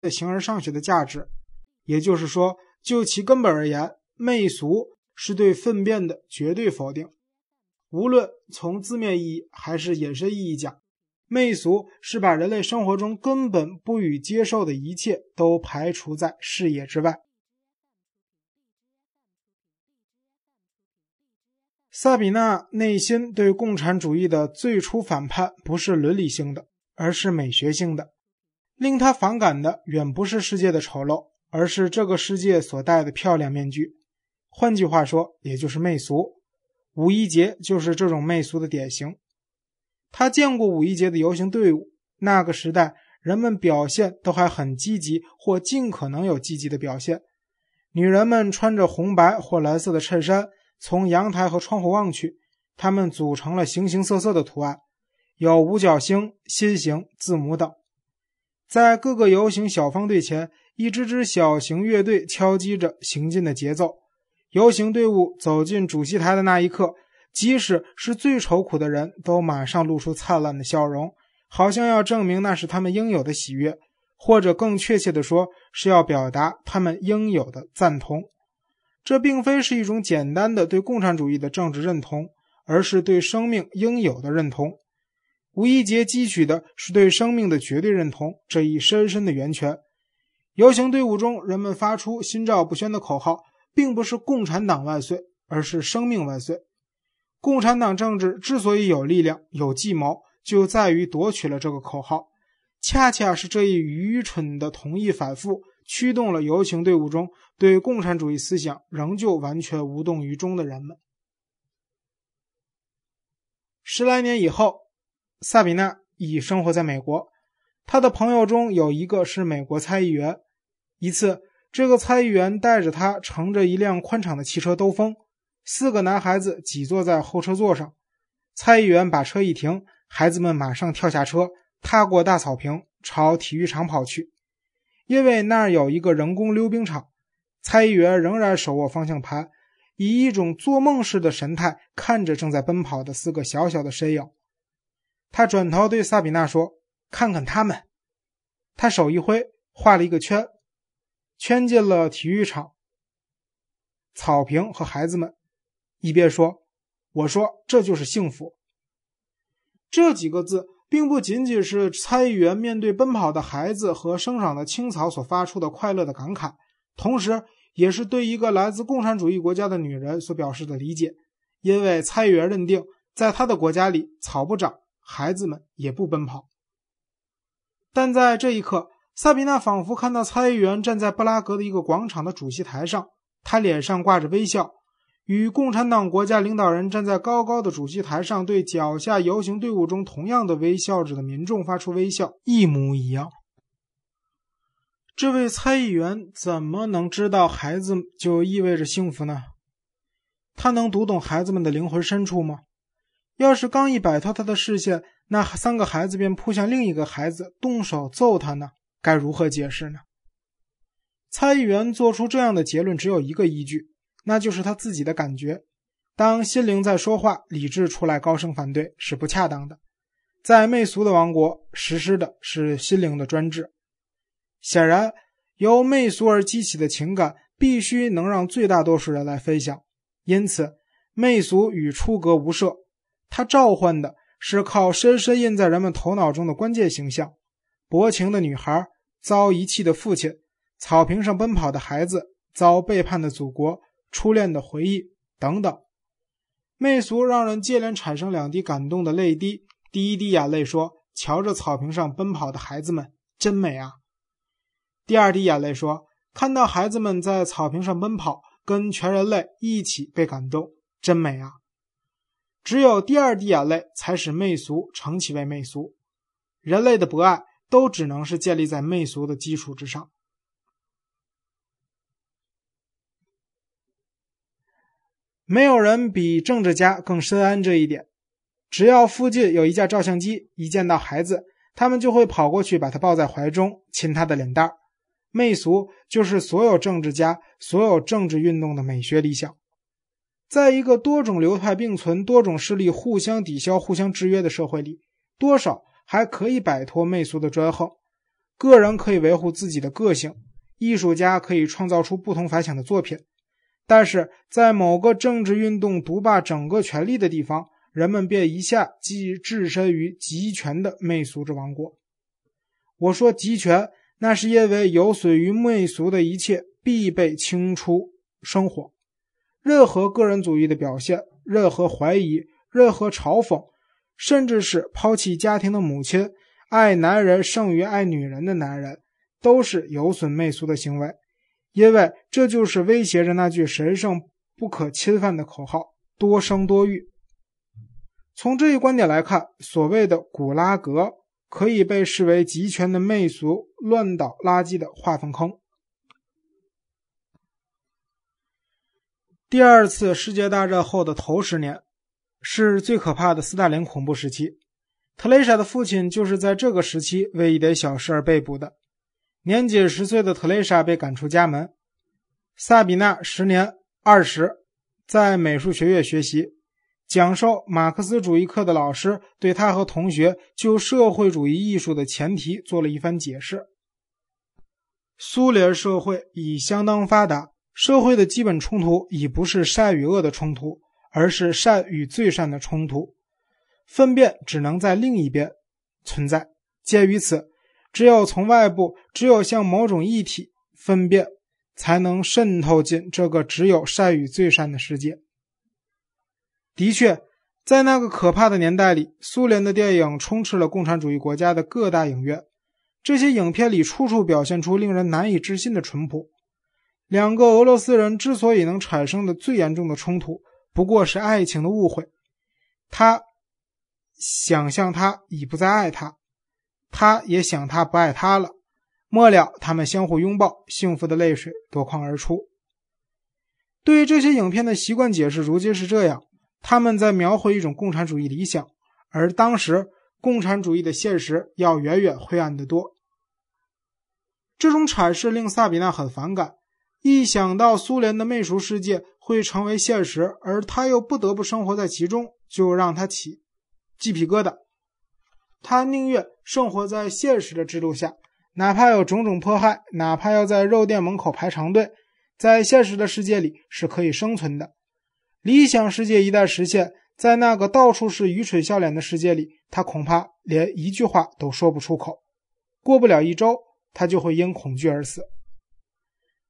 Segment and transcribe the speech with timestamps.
[0.00, 1.28] 的形而上学的价值。
[1.84, 7.08] 也就是说，就其根本而言，媚俗是对粪便的绝对否定。
[7.90, 10.80] 无论从字面意义还是引申意义讲，
[11.26, 17.20] 媚俗是把人类生活中根本不予接受的一切都排除在视野之外。
[21.90, 28.12] 萨比娜内心对共产主义的最初反叛不是伦理性的，而是美学性的。
[28.78, 33.96] 令他反感的远不是世界的丑陋，而是这个世界所戴的漂亮面具。
[34.48, 36.40] 换句话说，也就是媚俗。
[36.94, 39.16] 五一节就是这种媚俗的典型。
[40.10, 41.88] 他见过五一节的游行队伍，
[42.20, 47.20] 那个时代人们表现都还很积极，或尽可能有积极的表现。
[47.92, 50.48] 女人们穿着红白或蓝色的衬衫。
[50.80, 52.36] 从阳台和窗户望去，
[52.76, 54.78] 它们组成了形形色色的图案，
[55.36, 57.68] 有五角星、心形、字母等。
[58.68, 63.94] 在各个游行小方队前，一支支小型乐队敲击着行进的节奏。
[64.50, 66.94] 游行队伍走进主席台的那一刻，
[67.32, 71.14] 即使是最愁苦的人都马上露出灿烂的笑容，
[71.48, 73.78] 好像要证明那是他们应有的喜悦，
[74.16, 78.24] 或者更确切地说，是要表达他们应有的赞同。
[79.02, 82.28] 这并非是一种简单的对共产主义的政治认同，
[82.66, 84.78] 而是对生命应有的认同。
[85.58, 89.76] 五一节汲取的是对生命的绝对认同这一深深的源泉。
[90.54, 93.42] 游行队伍中，人们发出心照不宣的口号，
[93.74, 95.18] 并不是“共产党万岁”，
[95.50, 96.60] 而是“生命万岁”。
[97.42, 102.28] 共产党政治之所以有力量、有计谋，就在于夺取了这个口号。
[102.80, 105.64] 恰恰是这一愚蠢的同意反复。
[105.84, 110.98] 驱动了游行队伍中对共产主义思想仍旧完全无动于衷的人们。
[113.82, 114.82] 十来年以后，
[115.40, 117.28] 萨比娜已生活在美国。
[117.86, 120.36] 他的朋友中有一个是美国参议员。
[120.98, 125.16] 一次，这个参议员带着他乘着一辆宽敞的汽车兜风，
[125.64, 127.94] 四个男孩子挤坐在后车座上。
[128.54, 131.50] 参议员把车一停，孩子们马上跳下车，
[131.80, 134.32] 踏过大草坪，朝体育场跑去。
[135.06, 137.08] 因为那儿有一个人工溜冰场，
[137.62, 139.48] 参议员仍然手握方向盘，
[139.96, 144.28] 以一种做梦似的神态看着正在奔跑的四个小小的身影。
[145.30, 146.74] 他转头对萨比娜说
[147.10, 147.84] ：“看看他们。”
[148.76, 150.46] 他手一挥，画了一个圈，
[151.36, 152.72] 圈进了体育场、
[154.14, 155.34] 草坪和孩子们。
[156.00, 156.62] 一边说
[157.12, 158.56] ：“我说这就是幸福。”
[159.90, 160.66] 这几个字。
[160.90, 166.54] 并不仅仅是参议员面对奔跑的孩子和生长的青草所发出的快乐的感慨，
[166.96, 171.12] 同时也是对一个来自共产主义国家的女人所表示的理解。
[171.60, 172.82] 因为参议员认定，
[173.14, 174.78] 在他的国家里，草不长，
[175.10, 176.48] 孩子们也不奔跑。
[177.94, 183.06] 但在这一刻，萨比娜仿佛看到参议员站在布拉格的一个广场的主席台上，
[183.42, 184.72] 他脸上挂着微笑。
[185.24, 193.30] 与共产党国家领导人站在高高的主席台上，对脚下游行队伍中同样的微笑着的民众发出微笑，一模一样。
[195.16, 199.42] 这位参议员怎么能知道孩子就意味着幸福呢？
[200.54, 202.60] 他能读懂孩子们的灵魂深处吗？
[203.38, 208.70] 要是刚一摆脱他的视线，那三个孩子便扑向另一个孩子，动手揍他呢？
[209.00, 210.00] 该如何解释呢？
[211.30, 213.88] 参议员做出这样的结论只有一个依据。
[214.24, 215.62] 那就是他自己的感觉。
[216.14, 219.78] 当心灵在说话，理智出来高声反对是不恰当的。
[220.42, 223.72] 在媚俗的王国，实施的是心灵的专制。
[224.60, 225.14] 显然，
[225.56, 229.80] 由媚俗而激起的情感必须能让最大多数人来分享。
[230.24, 230.74] 因此，
[231.14, 232.76] 媚俗与出格无涉。
[233.30, 237.34] 它召唤的是靠深深印在人们头脑中的关键形象：
[237.88, 238.86] 薄情的女孩，
[239.20, 240.32] 遭遗弃的父亲，
[240.78, 243.80] 草坪上奔跑的孩子，遭背叛的祖国。
[244.10, 245.80] 初恋的回忆等等，
[246.78, 249.66] 媚俗让人接连产生两滴感动的泪滴。
[249.92, 253.92] 第一滴眼泪说：“瞧着草坪上奔跑的孩子们，真美啊。”
[255.06, 260.70] 第二滴眼泪说：“看到孩子们在草坪上奔跑，跟全人类一起被感动，
[261.02, 261.52] 真美啊。”
[262.68, 265.94] 只有第二滴眼泪才使媚俗成其为媚俗。
[266.60, 270.10] 人类的博爱都只能是建立在媚俗的基础之上。
[275.46, 278.06] 没有人比政治家更深谙这一点。
[278.68, 284.76] 只要附近有一架照相机，一见到孩子，他们就会跑过去把他抱在怀中，亲他的脸蛋儿。
[285.30, 289.56] 媚俗就是所有政治家、所有政治运动的美学理想。
[290.48, 295.00] 在一个多种流派并存、多种势力互相抵消、互相制约的社会里，
[295.38, 297.90] 多少还可以摆脱媚俗的专横。
[298.56, 300.34] 个人可以维护自己的个性，
[300.78, 303.18] 艺术家可以创造出不同凡响的作品。
[303.86, 311.96] 但是在某个政治运动独霸整个权力的地方，人们便一下即置身于集权的媚俗之王国。
[312.98, 318.10] 我说集权，那是因为有损于媚俗的一切必被清除
[318.42, 318.92] 生活。
[319.62, 323.68] 任何个人主义的表现，任何怀疑，任何嘲讽，
[324.16, 326.30] 甚至是抛弃家庭的母亲、
[326.70, 329.00] 爱男人胜于爱女人的男人，
[329.40, 331.10] 都是有损媚俗的行为。
[331.72, 334.20] 因为这就是威胁着那句神圣
[334.56, 337.08] 不可侵犯的口号：多生多育。
[338.34, 341.12] 从这一观点来看，所谓的古拉格
[341.48, 345.52] 可以被视为集权的媚俗乱倒垃圾的化粪坑。
[349.50, 351.80] 第二次世界大战后的头十年，
[352.42, 354.58] 是最可怕的斯大林恐怖时期。
[355.16, 358.74] 特蕾莎的父亲就是在这个时期为一点小事而被捕的。
[359.44, 361.70] 年仅十岁的特蕾莎被赶出家门。
[362.58, 363.72] 萨比娜时年
[364.02, 364.52] 二十，
[365.06, 366.48] 在美术学院学习，
[367.06, 373.64] 讲授马克思主义课的老师对她和同学就社会主义艺术的前提做了一番解释。
[375.16, 380.80] 苏联社会已相当发达，社会的基本冲突已不是善与恶的冲突，
[381.12, 383.14] 而是善与最善的冲突。
[383.86, 385.52] 分辨只能在另一边
[386.02, 386.48] 存在。
[386.82, 387.52] 鉴于此。
[387.92, 391.28] 只有从外部，只有向某种一体分辨，
[391.76, 395.20] 才能渗透进这个只有善与最善的世界。
[396.74, 397.22] 的确，
[397.64, 402.42] 在那个可怕的年代里，苏联的电影充斥了共产主义国家的各大影院。
[403.04, 406.28] 这些影片里处处表现出令人难以置信的淳朴。
[407.08, 412.06] 两个俄罗斯人之所以能产生的最严重的冲突，不过是爱情的误会。
[412.90, 413.22] 他
[414.14, 416.16] 想象他已不再爱他。
[416.90, 418.50] 他也想，他不爱他了。
[419.08, 422.48] 末了，他们相互拥抱，幸福的泪水夺眶而出。
[423.82, 426.22] 对于这些影片的习惯解释，如今是这样：
[426.60, 428.66] 他们在描绘一种共产主义理想，
[429.10, 429.86] 而当时
[430.20, 432.96] 共产主义的现实要远远灰暗得多。
[434.58, 436.56] 这种阐释令萨比娜很反感。
[437.02, 443.40] 一想到苏联的媚俗世界会成为现实，而他又不得不生活在其中，就让他起
[443.98, 444.56] 鸡皮疙瘩。
[445.62, 448.14] 他宁愿生活在现实的制度下，
[448.54, 451.90] 哪怕有种种迫害，哪怕要在肉店门口排长队，
[452.36, 454.74] 在现实的世界里是可以生存的。
[455.42, 462.18] 理想世界一旦实现，在那个到处是愚蠢笑脸的世界里，他恐怕连一句话都说不出口。
[462.82, 463.56] 过不了一周，
[463.92, 465.22] 他就会因恐惧而死。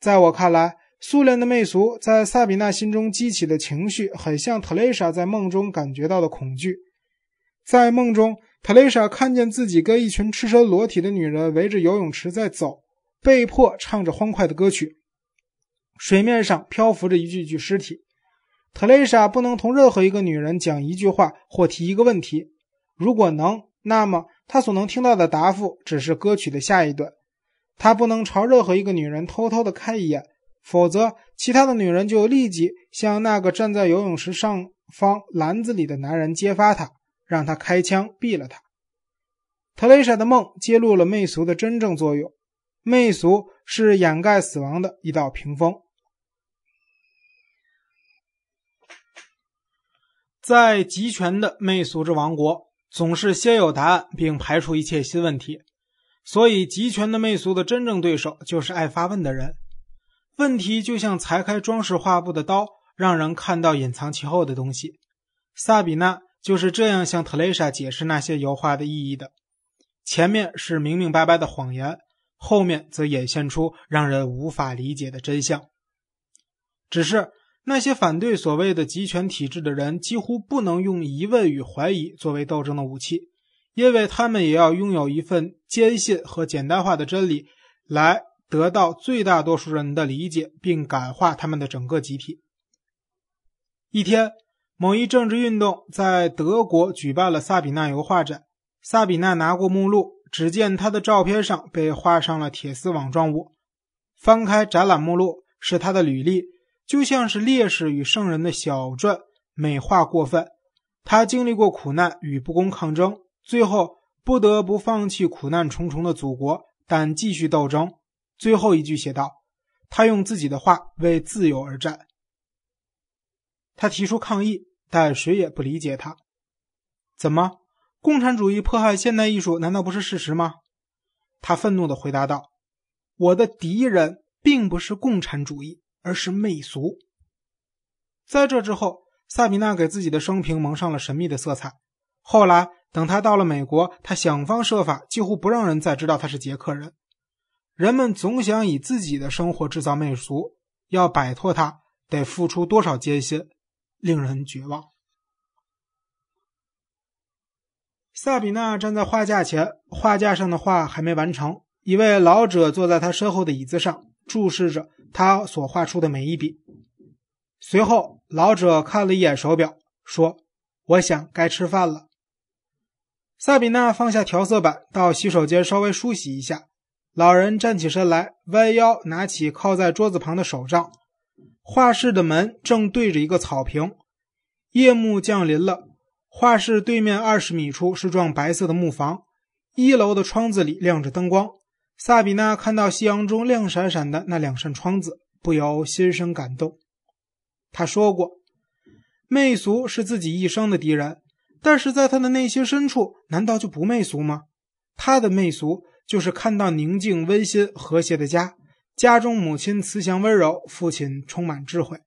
[0.00, 6.76] 在我看来，苏联的媚俗在萨比娜心中激起的情绪，很像特蕾莎在梦中感觉到的恐惧。
[7.64, 8.36] 在梦中。
[8.62, 12.82] 特蕾莎看见自己跟一群赤身裸体的女人围着游泳池在走，
[13.22, 14.98] 被迫唱着欢快的歌曲。
[15.98, 18.00] 水面上漂浮着一具具尸体。
[18.74, 22.50] 特蕾莎不能同任何一个女人讲一句话或提一个问题。
[22.98, 27.10] 如果能，那么她所能听到的答复只是歌曲的下一段。
[27.80, 30.22] 他不能朝任何一个女人偷偷的看一眼，
[30.62, 36.92] 否则其他的女人就立即向那个站在游泳池上方篮子里的男人揭发他。
[37.30, 38.60] 让他开枪毙了他。
[39.76, 42.32] 特蕾莎的梦揭露了媚俗的真正作用。
[42.82, 45.76] 媚俗是掩盖死亡的一道屏风。
[50.42, 55.60] 在集权的媚俗之王国，总是先有答案，并排除一切新问题。
[56.32, 59.56] 所以，集权的媚俗的真正对手就是爱发问的人。
[60.36, 65.00] 问题就像裁开装饰画布的刀，让人看到隐藏其后的东西。
[65.56, 66.20] 萨比娜。
[66.42, 69.32] 就是这样向特蕾莎解释那些油画的意义的。
[70.06, 71.98] 前面是明明白白的谎言，
[72.36, 75.66] 后面则演现出让人无法理解的真相。
[76.88, 77.28] 只是
[77.64, 83.28] 那些反对所谓的集权体制的人，几乎不能用疑问与怀疑作为斗争的武器，
[83.74, 87.46] 因为他们也要拥有一份坚信和简单化的真理，
[87.86, 92.40] 来得到最大多数人的理解，并感化他们的整个集体。
[93.90, 94.32] 一天。
[94.82, 98.44] 某一政治运动在德国举办了萨比娜油画展。
[98.80, 103.54] 萨比娜拿过目录，只见她的照片上被画上了铁丝网状物。
[104.18, 106.44] 翻开展览目录，是她的履历，
[106.86, 109.18] 就像是烈士与圣人的小传，
[109.52, 110.48] 美化过分。
[111.04, 113.18] 他经历过苦难与不公抗争，
[113.50, 117.92] 最后不得不放弃苦难重重的祖国，但继续斗争。
[118.38, 119.42] 最后一句写道
[119.90, 122.06] ：“他用自己的话为自由而战。”
[123.74, 124.68] 他提出抗议。
[124.92, 126.16] 但谁也不理解他。
[127.16, 127.58] 怎么，
[128.00, 130.54] 共产主义迫害现代艺术，难道不是事实吗？
[131.40, 132.50] 他愤怒地回答道
[133.16, 136.98] ：“我的敌人并不是共产主义，而是媚俗。”
[138.26, 141.74] 在这之后，萨比娜给自己的生平蒙上了神秘的色彩。
[142.20, 146.94] 后来，等他到了美国，他想方设法，几乎不让人再知道他是捷克人。
[147.74, 150.56] 人们总想以自己的生活制造媚俗，
[150.88, 153.48] 要摆脱他，得付出多少艰辛，
[153.98, 154.90] 令人绝望。
[158.12, 161.62] 萨比娜站在画架前，画架上的画还没完成。
[161.84, 166.60] 一位老者坐在他身后的椅子上，注视着他所画出的每一笔。
[167.60, 170.36] 随后，老者看了一眼手表，说
[170.84, 172.08] ：“我想该吃饭了。”
[173.40, 176.64] 萨比娜放下调色板，到洗手间稍微梳洗一下。
[177.14, 180.92] 老人站起身来，弯腰拿起靠在桌子旁的手杖。
[181.62, 183.92] 画室的门正对着一个草坪。
[184.72, 185.88] 夜幕降临了。
[186.28, 189.22] 画室对面二十米处是幢白色的木房，
[189.74, 191.48] 一楼的窗子里亮着灯光。
[191.96, 196.76] 萨比娜看到夕阳中亮闪闪的那两扇窗子，不由心生感动。
[197.72, 198.32] 他说过，
[199.28, 201.16] 媚俗是自己一生的敌人，
[201.62, 204.42] 但是在他的内心深处，难道就不媚俗吗？
[204.96, 208.54] 他的媚俗就是看到宁静、温馨、和谐的家，
[208.96, 211.98] 家中母亲慈祥温柔，父亲充满智慧。